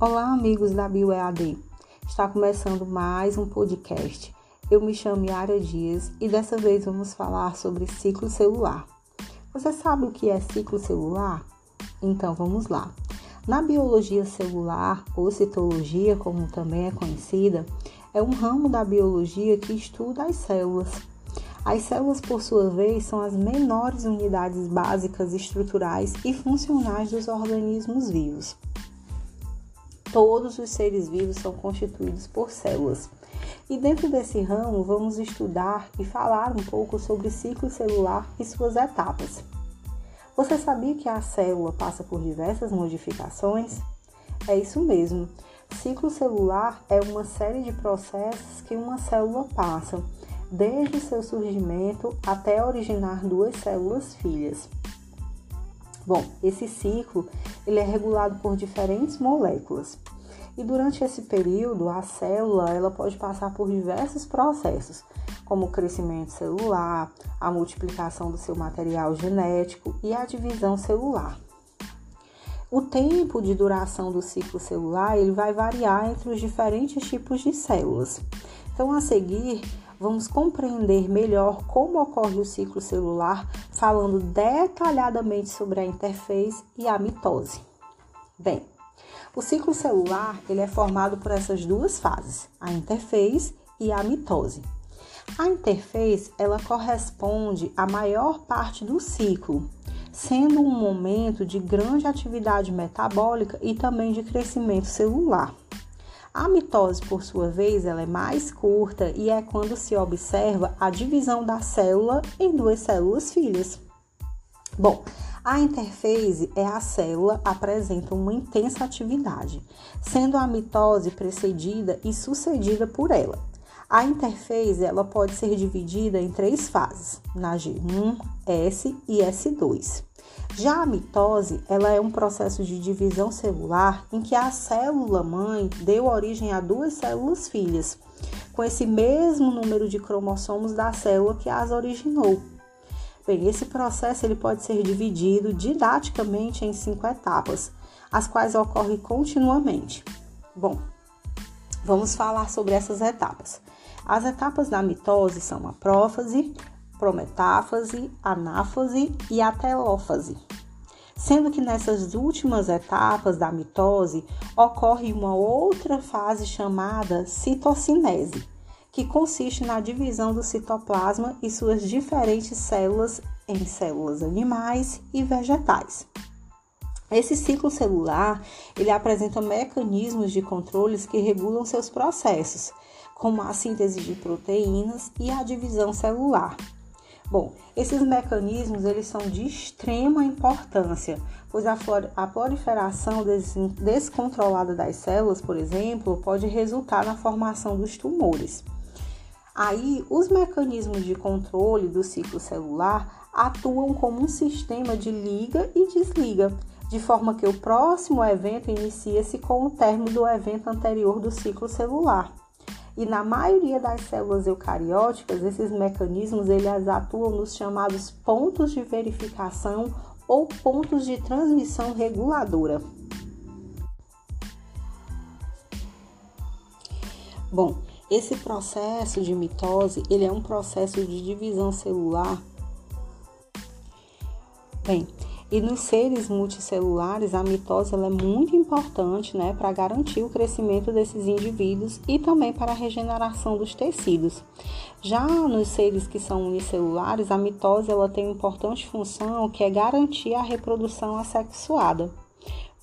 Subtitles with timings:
[0.00, 1.58] Olá, amigos da BioEAD.
[2.06, 4.32] Está começando mais um podcast.
[4.70, 8.86] Eu me chamo Yara Dias e dessa vez vamos falar sobre ciclo celular.
[9.52, 11.44] Você sabe o que é ciclo celular?
[12.00, 12.92] Então vamos lá.
[13.44, 17.66] Na biologia celular, ou citologia, como também é conhecida,
[18.14, 20.92] é um ramo da biologia que estuda as células.
[21.64, 28.08] As células, por sua vez, são as menores unidades básicas estruturais e funcionais dos organismos
[28.08, 28.56] vivos.
[30.12, 33.10] Todos os seres vivos são constituídos por células.
[33.68, 38.76] E dentro desse ramo, vamos estudar e falar um pouco sobre ciclo celular e suas
[38.76, 39.42] etapas.
[40.36, 43.80] Você sabia que a célula passa por diversas modificações?
[44.46, 45.28] É isso mesmo.
[45.82, 50.02] Ciclo celular é uma série de processos que uma célula passa,
[50.50, 54.68] desde seu surgimento até originar duas células filhas.
[56.08, 57.28] Bom, esse ciclo
[57.66, 59.98] ele é regulado por diferentes moléculas.
[60.56, 65.04] E durante esse período, a célula ela pode passar por diversos processos,
[65.44, 71.38] como o crescimento celular, a multiplicação do seu material genético e a divisão celular.
[72.70, 77.52] O tempo de duração do ciclo celular ele vai variar entre os diferentes tipos de
[77.52, 78.18] células.
[78.72, 79.60] Então, a seguir,
[79.98, 86.98] vamos compreender melhor como ocorre o ciclo celular, falando detalhadamente sobre a interface e a
[86.98, 87.60] mitose.
[88.38, 88.62] Bem,
[89.34, 94.62] o ciclo celular ele é formado por essas duas fases, a interface e a mitose.
[95.36, 99.68] A interface ela corresponde à maior parte do ciclo,
[100.12, 105.54] sendo um momento de grande atividade metabólica e também de crescimento celular.
[106.38, 110.88] A mitose, por sua vez, ela é mais curta e é quando se observa a
[110.88, 113.80] divisão da célula em duas células filhas.
[114.78, 115.02] Bom,
[115.44, 119.60] a interfase é a célula apresenta uma intensa atividade,
[120.00, 123.36] sendo a mitose precedida e sucedida por ela.
[123.90, 130.04] A interfase ela pode ser dividida em três fases, na G1, S e S2.
[130.56, 135.70] Já a mitose, ela é um processo de divisão celular em que a célula mãe
[135.80, 137.96] deu origem a duas células filhas,
[138.52, 142.42] com esse mesmo número de cromossomos da célula que as originou.
[143.26, 147.72] Bem, esse processo ele pode ser dividido didaticamente em cinco etapas,
[148.12, 150.04] as quais ocorrem continuamente.
[150.54, 150.78] Bom,
[151.88, 153.62] vamos falar sobre essas etapas.
[154.04, 156.54] As etapas da mitose são a prófase,
[156.98, 160.36] prometáfase, anáfase e a telófase.
[161.16, 164.22] Sendo que nessas últimas etapas da mitose
[164.54, 168.46] ocorre uma outra fase chamada citocinese,
[168.92, 176.06] que consiste na divisão do citoplasma e suas diferentes células em células animais e vegetais.
[177.10, 178.42] Esse ciclo celular,
[178.76, 182.72] ele apresenta mecanismos de controles que regulam seus processos,
[183.14, 186.56] como a síntese de proteínas e a divisão celular.
[187.30, 191.18] Bom, esses mecanismos eles são de extrema importância,
[191.50, 191.76] pois a,
[192.16, 198.64] a proliferação des descontrolada das células, por exemplo, pode resultar na formação dos tumores.
[199.54, 205.86] Aí, os mecanismos de controle do ciclo celular atuam como um sistema de liga e
[205.88, 206.56] desliga,
[206.88, 211.68] de forma que o próximo evento inicia-se com o término do evento anterior do ciclo
[211.68, 212.32] celular.
[212.96, 219.94] E na maioria das células eucarióticas, esses mecanismos eles atuam nos chamados pontos de verificação
[220.26, 222.82] ou pontos de transmissão reguladora.
[227.52, 227.76] Bom,
[228.10, 232.40] esse processo de mitose, ele é um processo de divisão celular.
[234.84, 235.06] Bem,
[235.50, 241.26] e nos seres multicelulares, a mitose é muito importante né, para garantir o crescimento desses
[241.26, 244.44] indivíduos e também para a regeneração dos tecidos.
[245.00, 249.70] Já nos seres que são unicelulares, a mitose ela tem uma importante função que é
[249.70, 252.10] garantir a reprodução assexuada.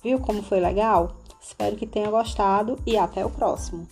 [0.02, 1.12] Viu como foi legal?
[1.40, 3.86] Espero que tenha gostado e até o próximo.